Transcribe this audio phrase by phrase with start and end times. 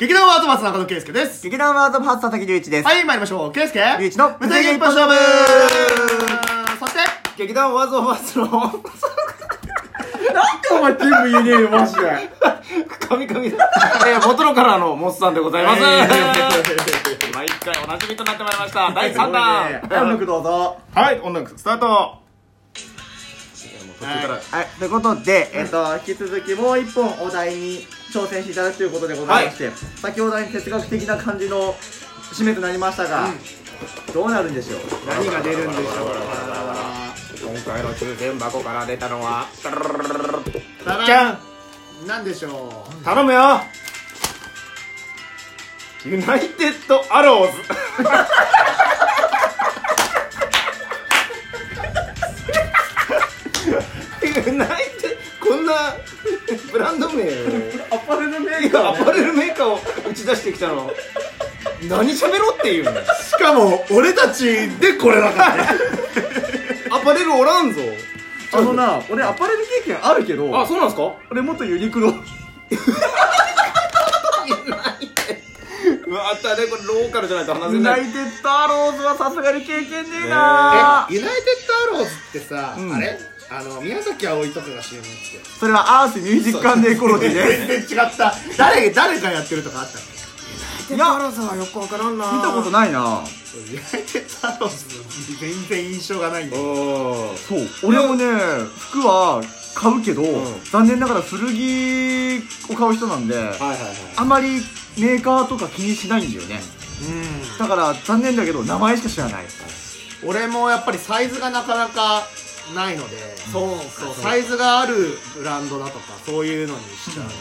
[0.00, 1.42] 劇団ワードバス中野圭介です。
[1.44, 2.86] 劇団ワードパス佐々木隆一です。
[2.86, 3.52] はい、参りましょう。
[3.52, 3.80] 圭介。
[3.80, 5.14] 隆一の無制限一本勝負
[6.78, 7.00] そして、
[7.36, 8.48] 劇団ワードバスのお
[10.80, 12.00] 前全部言えねえよ、マジで。
[13.10, 15.82] 神々えー、元のカラーのモスさんでございます。
[15.82, 16.08] はい
[17.34, 18.90] 毎回おなじみとなってまいりました。
[18.94, 20.02] 第3弾。
[20.02, 20.78] 音楽どうぞ。
[20.94, 22.19] はい、音楽スタート。
[23.98, 29.70] 途中から、はい、ということで、えっと、引き続きもう一本お題に挑戦していただくということでございまして、
[30.00, 31.74] 先ほどに哲学的な感じの
[32.32, 33.28] 締めとなりましたが、
[34.14, 34.80] どうなるんでしょう？
[35.08, 35.86] 何が出るんでしょう
[37.42, 39.48] 今回の抽選箱から出たのは、
[40.84, 41.04] か。
[41.04, 41.38] じゃん
[42.06, 43.04] 何でしょう。
[43.04, 43.60] 頼むよ
[46.04, 47.58] ユナイテッドアローズ。
[54.46, 54.68] ユナイ
[55.00, 55.94] テこんな
[56.72, 57.26] ブランド名を。
[57.90, 60.92] アパレルメいやアパレルメーカーを打ち出してきたの。
[61.88, 62.92] 何喋ろうっていうの。
[62.92, 65.68] しかも、俺たちでこれだからね。
[66.92, 67.80] アパレルおらんぞ。
[68.52, 71.12] あのな、俺アパレル経験あるけど、あそうなんですか？
[71.30, 72.12] 俺元ユニクロ。
[76.08, 78.02] またねこれローカルじゃないと話せユない。
[78.02, 81.06] ナイテッドアローズはさすがに経験ねえな。
[81.08, 82.92] え、ユナイテッドアローズってさ、うん。
[82.94, 83.16] あれ？
[83.52, 87.88] あの、宮崎あおいとかが CM やってそれはアースミュージックエコロジーです。
[87.88, 88.34] 全然違った。
[88.56, 90.04] 誰、誰がやってるとかあったの？
[90.90, 92.32] ユナイテッドアローズはよくわからんな。
[92.32, 93.24] 見たことないな。
[93.68, 94.86] ユナイテッドアローズ、
[95.40, 96.62] 全然印象がないんだよ。
[96.62, 97.36] おー。
[97.36, 97.88] そう。
[97.90, 98.24] 俺もね
[98.78, 99.42] 服は
[99.74, 100.24] 買うけど、ん。
[100.70, 103.76] 残念ながら古着を買う人なんではいはいはい。
[104.16, 104.60] あまり
[104.96, 106.60] メーカーとか気にしないんだよね。
[107.02, 107.58] うん。
[107.58, 109.44] だから残念だけど名前しか知らない。
[110.24, 112.22] 俺もやっぱりサイズがなかなか
[112.74, 117.34] ないのでそうそうサイズがあるブランドだとかそういうのにしちゃうんで、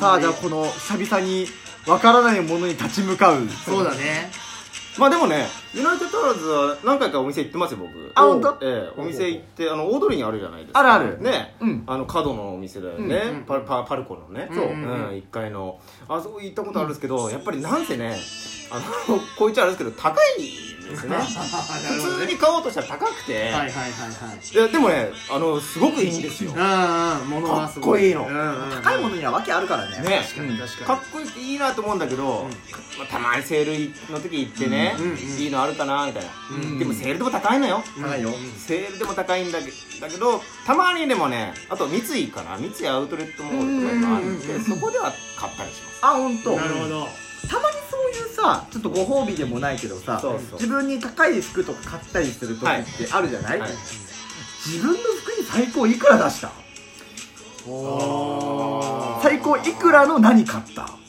[0.00, 1.46] さあじゃあこの久々に
[1.86, 3.46] わからないものに立ち向かう。
[3.64, 4.30] そうだね
[5.00, 8.12] まあでもねユナイテッドアローズは何回かお店行ってますよ僕。
[8.14, 8.58] あ本当？
[8.60, 10.80] ええお店行ってあの大通りにあるじゃないですか。
[10.80, 11.22] あるある。
[11.22, 11.54] ね。
[11.58, 11.84] うん。
[11.86, 14.50] あの角のお店だよね、うんうんパパパルコのね。
[14.52, 14.64] そう。
[14.66, 15.08] うん。
[15.08, 15.80] 1階の。
[16.06, 18.14] あそこ行ったことあるんですけど、やっぱりなんせね
[18.70, 18.78] あ
[19.10, 21.16] のこう言っちゃあれですけど高いんです ね。
[21.16, 23.88] 普通に買おうとしたら高くて、はいはいはいは
[24.42, 24.54] い。
[24.54, 26.52] いやでもねあのすごくいいんですよ。
[26.54, 27.28] うんうん。
[27.28, 28.26] 物はすごかっこいいの。
[28.26, 30.00] うんうん高いものには訳あるからね。
[30.00, 32.26] ね確かに確かかっこいいっていいなと思うんだけど、ん。
[32.98, 33.64] まあ、たまにセー
[34.08, 38.30] ルの時行ってね、うんうんいいのあるかなみたいな、うんでもセールでも高いのよ、に高いよ。
[38.56, 42.56] セールでも高いんだけだけどたまにでもねあと三井かな。
[42.56, 44.56] 三井アウトレットモールとかがあってうんうんうん。
[44.56, 45.98] うんそこでは買ったりします。
[46.02, 46.56] あ本当。
[46.56, 47.08] なるほど。
[47.48, 50.60] たまにそういうさちょっとご褒美でもないけどさそうそう。
[50.60, 53.70] 自分に高い服とか買ったりする時ってあるじゃない、はい。
[54.66, 56.50] 自分の服に最高いくら出した？
[59.22, 60.99] 最高いくらの何買った？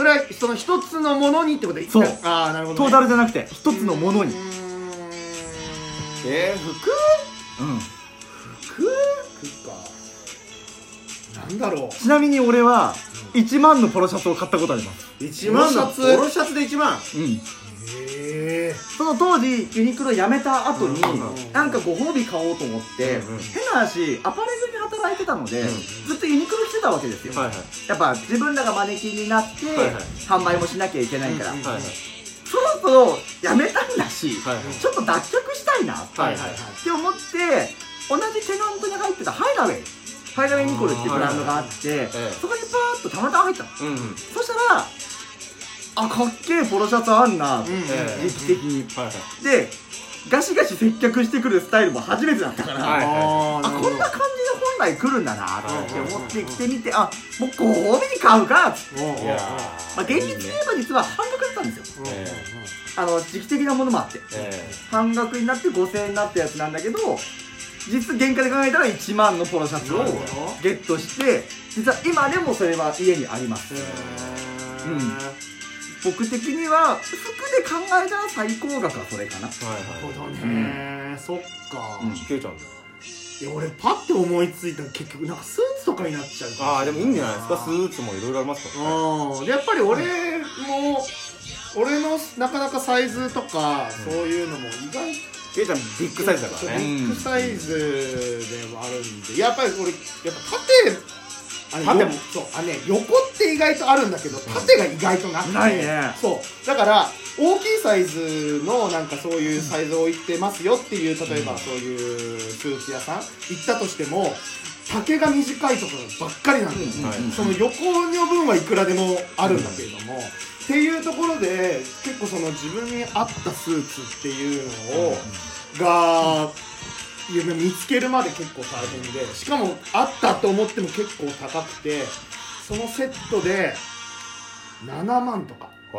[0.00, 1.78] それはその一つのものにってこと？
[1.78, 2.04] でそう。
[2.24, 4.32] ああなるほど、ね、トータルじゃなくて一つのものに。
[4.32, 4.40] うーん
[6.24, 6.90] えー、服？
[7.60, 7.78] うん。
[8.62, 8.88] 服？
[9.42, 9.74] 服か。
[11.38, 12.94] なんだろちなみに俺は
[13.34, 15.06] 1万のポロシャツを買ったことあります。
[15.20, 15.86] う1万の？
[15.88, 16.94] ポロシャツで1万？
[16.94, 17.34] うん。
[17.34, 21.52] へえその当時ユニクロ辞めた後にうん。
[21.52, 25.68] なんかご褒美買おうと思ってうんうん変な話アパレルに働いてたのでうん。
[26.06, 27.34] ずっとユニクロたわけですよ。
[27.34, 27.56] はいはい。
[27.88, 29.94] やっぱ自分らがマネキンになってはいはい。
[30.28, 31.52] 販売もしなきゃいけないから。
[31.52, 31.82] うんはいはい。
[32.44, 34.64] そろそろ辞めたんだしはいはい。
[34.74, 36.90] ちょっと脱却したいなってはいはいはい。
[36.90, 37.18] 思って
[38.08, 39.84] 同じテナントに入ってたハイラウェイ。
[40.34, 42.08] ハイラウェイニコルっていうブランドがあってえ
[42.40, 43.68] そこにパーッとたまたま入ったの。
[43.80, 44.16] うんうん。
[44.16, 44.84] そしたら
[45.96, 48.86] あかっけえポロシャツあんなうんええ時期的に。
[48.96, 49.44] はいはい。
[49.44, 49.70] で
[50.28, 53.08] ガシガシ接客してくるスタイルも初めてだったから、はいあ
[53.64, 54.39] ああこんな感じ
[54.84, 62.04] で本来来るんだなって思ってきてみてあもうご褒美に買うかっつって、まあ、現実で言えば実は半額だったんですよ。
[62.96, 64.20] あの時期的なものもあって。
[64.34, 66.98] え半額になって5000円になったやつなんだけど
[67.88, 70.04] 実原価で考えたら1万のポロシャツを
[70.62, 73.74] ゲットして実は今でもそれは家にあります。
[73.74, 75.00] うんうん。
[76.02, 77.14] 僕的には服
[77.50, 79.48] で考えたら最高額はそれかな。
[79.48, 81.16] はいはいなるほどね。
[81.18, 81.40] そっ
[81.70, 82.00] か。
[82.02, 82.14] うん。
[82.14, 82.79] ちゃん
[83.40, 87.56] いや俺パッて思いついたら結局なんかスーツとかになっちゃうああでもいいんじゃないですか？
[87.56, 89.46] スーーツもいろいろありますから。
[89.46, 90.02] やっぱり俺
[90.68, 91.00] も
[91.76, 95.14] 俺のなかなかサイズとかそういうのも意外
[95.54, 96.84] ケイちゃんビッグサイズだからね。
[96.84, 101.19] ビッグサイズでもあるんでやっぱり俺やっぱ縦
[101.72, 102.12] あれ縦も。
[102.12, 105.54] よそうあのね横って意外とあるんだけど縦が意外となくて。
[105.54, 106.14] ないね。
[106.20, 106.66] そう。
[106.66, 114.34] だから大きいサイズのなんかそういうサイズを置いてますよっていう例えばそういうスーツ屋さん行ったとしても
[114.92, 117.18] 丈が短いところばっかりなんですよ、はい。
[117.30, 117.74] その横
[118.10, 125.16] の分はいくらでもあるんだけれども、っていうところで結構その自分に合ったスーツっていうのを、
[125.78, 126.50] が
[127.32, 132.02] 夢見つけるまで結構大変でしかもあったと思っても結構高くて
[132.66, 133.74] そのセットで
[134.84, 135.98] 7万とかぐ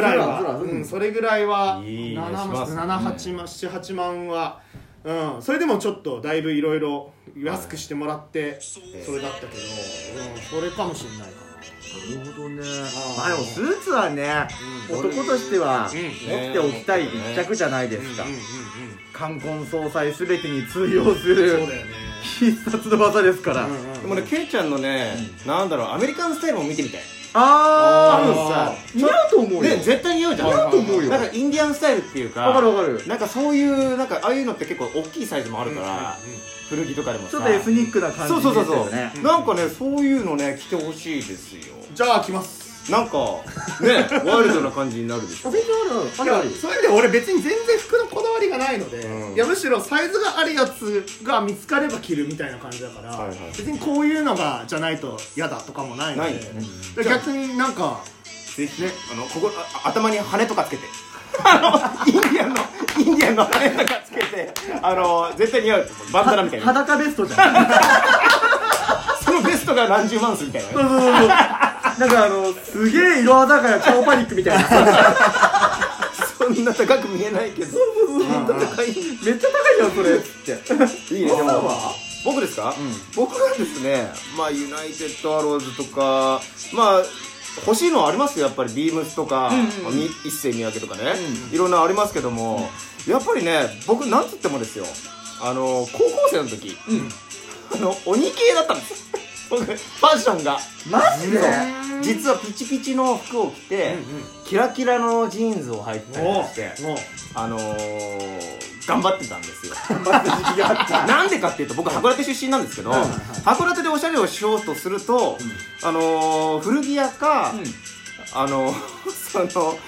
[0.00, 2.20] らいは、うん、それぐらいはいいね。
[2.20, 4.60] 7します万78万78万は、
[5.04, 8.80] うん、それでもちょっとだいぶいろいろ安くしてもらってそ
[9.12, 11.43] れだったけど、うん、それかもしれないかな
[11.84, 12.62] るほどね。
[13.16, 14.48] まあでもスーツはね、
[14.90, 14.98] うん。
[14.98, 15.98] 男としてはうん。
[16.00, 18.24] 持っておきたい一着じゃないですか、
[19.12, 21.84] 冠婚葬祭すべてに通用するだよね。
[22.38, 25.14] 必殺の技ですから、うんうんでもねケイちゃんのね
[25.46, 27.00] なんだろうアメリカンスタイルも見てみたい。
[27.32, 27.42] あー。
[27.42, 28.24] あー。
[28.24, 29.62] あのさ似合うと思うよ。
[29.62, 30.48] ね絶対似合うじゃん。
[30.48, 31.10] 似合うと思うよ。
[31.10, 33.06] なんかインディアンスタイルっていうかわかるわかる。
[33.06, 36.40] なんかそういうなんかああいうのって結構大きいサイズもあるから、うんうんうん。
[36.68, 37.30] 古着とかでもさ。
[37.30, 42.64] ちょっとエスニックな感じそうそうそうそう、ですよねなんかねそういうのね着てほしいですよじゃあ来ます。
[42.90, 43.16] なんか
[43.80, 45.48] ねワイルドな感じになるでしょ。
[45.48, 49.34] あ全然あるあいやるそういう意味で俺別に全然服のこだわりがないので、うん。
[49.34, 53.38] いやむしろサイズがあるやつが見つかれば着るみたいな感じだから、はいはい。
[53.56, 56.62] 別にこういうのがじゃないと嫌だとかもないのでないよね
[56.96, 58.00] で逆になんか
[58.56, 58.90] ぜひね。
[59.12, 59.50] あのここ
[59.84, 60.82] あ頭に羽とかつけて。
[61.42, 62.60] あのインディアンの
[62.98, 64.52] インディアンの羽とかつけて
[64.82, 65.88] あの絶対似合う。
[66.12, 67.66] バンダナみたいな裸ベストじゃん。
[69.24, 71.28] そのベストが何十万すみたいなそうそうそうそう
[71.98, 74.64] なんかあのすげえ色鮮やかな超パニックみたいな。
[76.38, 77.78] そんな高く見えないけど。
[77.78, 80.16] 高いめっちゃ高いよそれ。
[80.16, 80.20] っ
[81.08, 81.70] ていいねでも。
[82.24, 82.74] 僕ですか、
[83.14, 84.08] 僕はですね
[84.38, 86.40] まあユナイテッドアローズとか
[86.72, 87.02] まあ
[87.66, 88.72] 欲しいのはありますよやっぱり。
[88.72, 91.12] ビームスとか、うんうん一世三宅とかね、
[91.52, 92.70] ういろんなありますけども、
[93.06, 94.86] やっぱりね僕なんつってもですよ。
[95.42, 96.76] あの高校生の時、
[97.74, 99.04] あの鬼系だったんです
[99.50, 99.76] 僕ファ
[100.16, 100.58] ッションが。
[100.90, 101.40] マジで？
[102.02, 103.96] 実はピチピチの服を着て、
[104.46, 106.72] キラキラのジーンズを履いてたりして
[107.34, 109.74] あのー、頑張ってたんですよ。
[109.88, 111.06] 頑張った時期があった。
[111.08, 115.38] なんでかっていうと僕函館出身なんですけど、はいはい函館でおしゃれをしようとすると、
[115.82, 117.54] あのー、古着屋か、
[118.34, 118.74] あの
[119.32, 119.78] その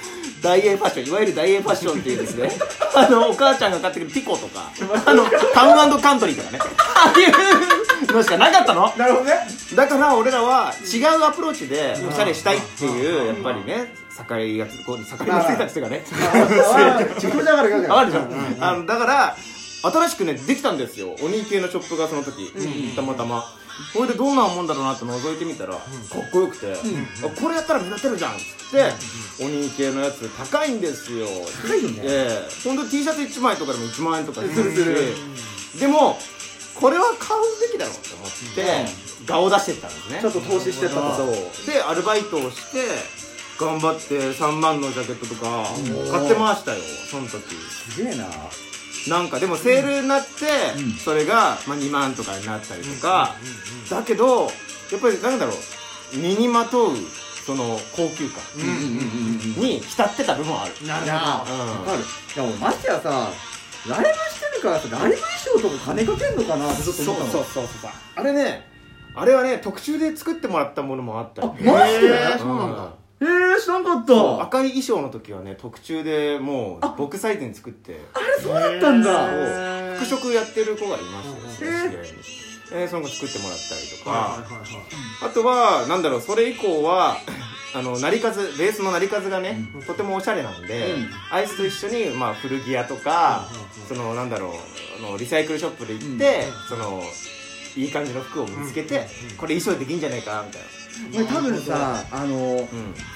[0.42, 2.50] 大英ファッションいわゆる大英ファッションっていうですね。
[2.94, 4.70] あのお母ちゃんが買ってくるピコとか
[5.04, 6.58] あのタウンカントリーとかね。
[6.94, 8.92] ああいうのしかなかったの？
[8.96, 9.34] なるほどね。
[9.74, 16.04] だから俺らは違うアプローチでおしゃれしたいっていうやっぱりね境がつこう境がついたっていうかね。
[16.06, 16.22] 気持
[16.52, 19.36] ち上がる気持ち上がるあるじゃん、あのだから
[19.82, 21.16] 新しくねできたんですよ。
[21.22, 22.52] 鬼系のショップがその時、
[22.94, 23.44] たまたま。
[23.92, 26.76] これでどんなもんだろうなって覗いてみたら、かっこよくて、あ
[27.38, 31.26] これやったら目立てるじゃんっつって、鬼系のやつ高いんですよ。
[31.62, 32.00] 高いよね。
[32.02, 32.68] ええ。
[32.68, 34.74] ほんと T シャツ1枚とかでも1万円とかする
[35.74, 35.78] し。
[35.78, 36.18] でも
[36.80, 37.40] これは買う
[37.72, 38.86] べきだろうと思って、
[39.26, 40.20] 顔を出してったんですね。
[40.20, 41.26] ちょっと投資してったとそう
[41.66, 42.86] でアルバイトをして
[43.58, 45.64] 頑張って3万のジャケットとか
[46.12, 46.80] 買ってましたよ
[47.10, 47.54] その時。
[47.90, 48.26] すげえな。
[49.08, 50.28] なんかでもセールになって
[50.98, 53.34] それが、まあ、2万とかになったりとか。
[53.88, 56.96] だけどやっぱりなんだろう身にまとう
[57.46, 58.42] その高級感。
[59.56, 60.74] に浸ってた部分はある。
[60.86, 61.54] なるほど。
[61.54, 61.70] うん。
[61.70, 61.98] わかる。
[62.00, 63.30] いやもうましてやさ
[63.88, 64.35] ライブし
[64.66, 67.44] からさライブ衣装とか金かけんのかなってちょっとそう思ったの。
[67.44, 68.66] そうそうそうあれね
[69.14, 72.38] あれはね特注で作ってもらったものもあったりあマジで？
[72.38, 72.92] そうなんだ。
[73.18, 74.08] えー、知らんかった。
[74.08, 77.98] そう赤い衣装の時はね特注でもう僕サイズに作って。
[78.12, 79.10] あれそうだったんだ。
[79.10, 81.96] へー服飾やってる子がいましてうん知り合いに。
[82.72, 84.68] えーその子作ってもらったりとか、はいはいはい。
[85.24, 87.16] あとはなんだろうそれ以降は
[87.78, 91.10] あの成数ベースの成数がね、とてもおしゃれなんで、うん。
[91.30, 93.48] アイスと一緒に、まあ、古着屋とか、
[93.86, 94.50] そのなんだろう
[95.06, 97.02] あのリサイクルショップで行って、その
[97.76, 99.06] いい感じの服を見つけて、
[99.36, 100.62] これ衣装できんじゃないかみたい
[101.14, 102.66] 俺多分さあのな、うん、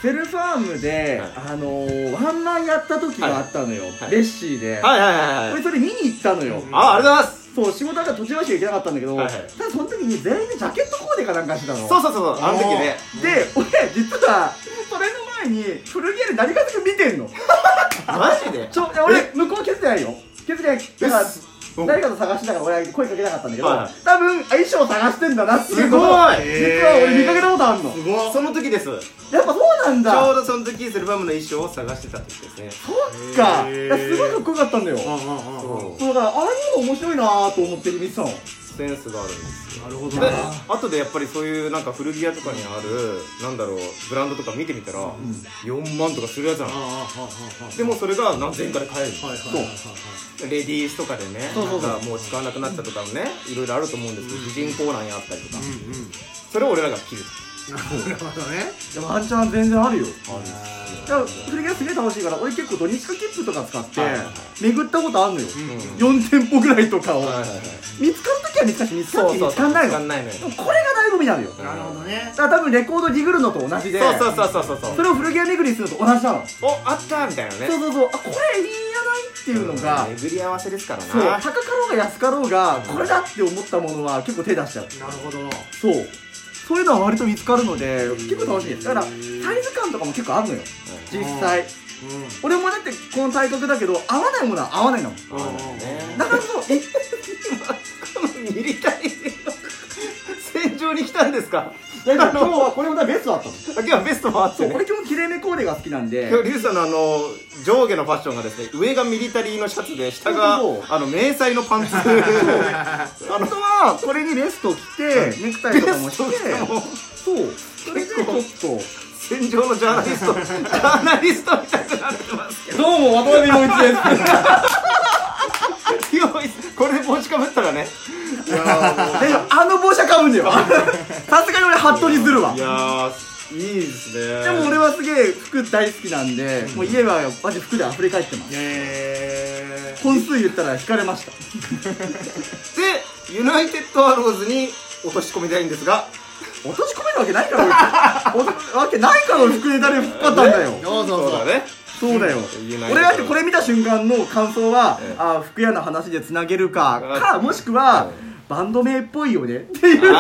[0.03, 1.33] セルファームで、はい。
[1.55, 4.11] あのワンマンやった時があったのよ、はい。
[4.11, 5.53] レッシーで、はいはいはいはい。
[5.55, 7.41] 俺それ見に行ったのよ、あありがとうございます。
[7.55, 9.31] そう仕事だから途中まで行けなかったんだけど、ただ
[9.71, 11.89] その時に全員でジャケットかなんかしてたの？
[11.89, 12.97] そうそうそうあの時ね。
[13.23, 14.53] で俺実は
[14.89, 17.29] それの前に古着屋で成方君見てんの。
[18.07, 18.69] マジで？
[18.71, 20.15] ちょ俺向こう消してないよ。
[20.47, 20.79] 消してない。
[20.79, 21.31] だから
[21.79, 21.87] うん。
[21.87, 26.01] 誰かと探しながら俺は声かけなかったんだけど、はい多分衣装探してんだなっていうすごい。
[26.01, 26.35] 実は
[27.05, 27.93] 俺見かけたことあるの。
[27.93, 28.87] すごいその時です。
[29.31, 30.29] ちやっぱそうなんだ。
[30.29, 32.71] ょうどその時セルファームの衣装を探してた時ですね。
[32.71, 33.65] そっか。
[33.65, 34.99] すごいかっこよかったんだよ。
[34.99, 38.27] そうだからああいうの面白いなと思って見てたの。
[38.27, 38.35] で
[38.81, 39.85] センスがあるんですよ。
[39.85, 40.11] なるほど。
[40.11, 40.29] でな
[40.69, 45.13] 後でやっぱりそういうなんか古着屋とかにあるなんだろうブランドとか見てみたら、
[45.65, 46.73] 4万とかするやつなの。
[47.77, 49.13] でもそれが何千円かで買える。
[49.21, 50.51] のはいはいはいはい。
[50.51, 51.91] レディースとかでねそうそうそう。
[51.91, 56.11] なんかもう使わなくなったとかもねいろいろあると思うんですけど、婦人コーナーにあったりとか、うんうん。
[56.53, 57.23] それを俺らが着る。
[57.71, 57.83] なる
[58.17, 58.73] ほどね。
[58.95, 60.07] でもワンチャン全然あるよ。
[60.29, 64.01] あだから古着屋すげえ楽しいから俺結構土日か切符とか使って
[64.61, 67.49] 巡ったことあんのよ、うん4店舗ぐらいとかを、はいはいはい。
[68.01, 69.89] 見つかるときは見つかるし見つかって見つかんないの。
[69.89, 70.39] 見つかんないのよ。
[70.39, 71.51] でもこれが醍醐味なのよ。
[71.51, 72.33] だなるほどね。
[72.37, 74.79] から多分レコードディグるのと同じでそうそうそうそうそう。
[74.81, 77.67] そうそれを古着屋巡りするのと同じなの、おあったみたいなね。
[77.69, 78.09] そうそうそう。
[78.09, 81.13] あこれいいんやないっていうのが、巡り合わせですからな。
[81.13, 84.85] そう高かろうが安かろうがこれだって思ったものは結構手出しちゃう。
[84.99, 85.39] なるほど。
[85.81, 86.07] そう
[86.71, 88.85] そういうのは割と見つかるので結構楽しいです。
[88.87, 89.17] だからサイ
[89.61, 90.61] ズ感とかも結構あるのよ。
[91.11, 91.67] 実際。
[92.45, 95.11] 俺もだってこの体格だけど合わないものは合わないの。
[96.17, 96.79] だからそうえ？
[96.79, 96.85] こ
[98.23, 99.11] のミリタリ
[100.53, 101.73] 戦場に来たんですか？
[102.07, 103.55] 今日はこれもベストだったの。
[103.75, 104.69] 今日はベストもあってね。
[104.69, 106.29] そう俺基本きれいめコーデが好きなんで。
[106.31, 107.19] 今日リュウさんのあの
[107.65, 111.91] 上下のファッションがですね上がミリタリーのシャツで下があの迷彩のパンツ。
[113.29, 113.47] 本
[114.03, 116.25] これにベスト着てネクタイとかもして
[117.25, 117.37] そう
[117.85, 118.81] それでちょっと
[119.19, 122.83] 戦場のジャーナリスト ジャーナリストみたいになってますけど。
[122.83, 123.93] どうも渡辺陽一です。
[126.17, 126.41] いやこ
[126.87, 127.87] れで帽子かぶったらね。
[128.47, 128.65] いや
[129.51, 130.51] あの帽子はかぶんだよ
[131.29, 132.53] さすがに俺ハットにするわ。
[132.53, 134.45] ういやーいいですね。
[134.45, 138.49] でも俺はすげえ服大好きなんで、もう家はマジ服で溢れ返ってます。
[138.53, 141.33] え本数言ったら引かれました。
[141.33, 141.37] で
[143.33, 144.69] ユナイテッドアローズに
[145.05, 146.07] 落とし込みたいんですが。
[146.63, 148.45] 落とし込めるわけないから俺。
[148.45, 150.79] 落とわけないから俺服ネタで服買ったんだよ。
[150.83, 151.63] そうそうそうだね
[151.99, 152.39] そうだよ
[152.91, 155.15] 俺だってこれ見た瞬間の感想は、ええ。
[155.19, 159.59] ああ服屋の話でつなげるかあかもしくは、えバンド名っぽいよね。
[159.59, 160.15] っていう感じだっ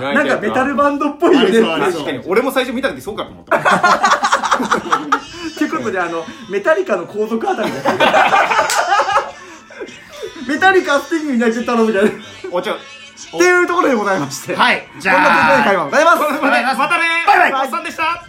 [0.00, 0.12] た。
[0.12, 1.48] なんかメタルバンドっぽいよね。
[1.50, 3.56] って確かに俺も最初見た時そうかと思った。
[3.56, 3.60] っ
[5.56, 7.86] ていうことであのメタリカの後続あたりです
[10.48, 12.10] メタリカスティングになっちゃったのみたいな。
[12.10, 12.12] っ
[12.50, 12.78] お茶て
[13.36, 14.56] いうところでございまして。
[14.56, 15.44] はいじこんなところ
[15.84, 16.16] でございま
[16.72, 16.78] す。
[16.78, 17.62] またねバイバイ。
[17.66, 18.20] おっさんでした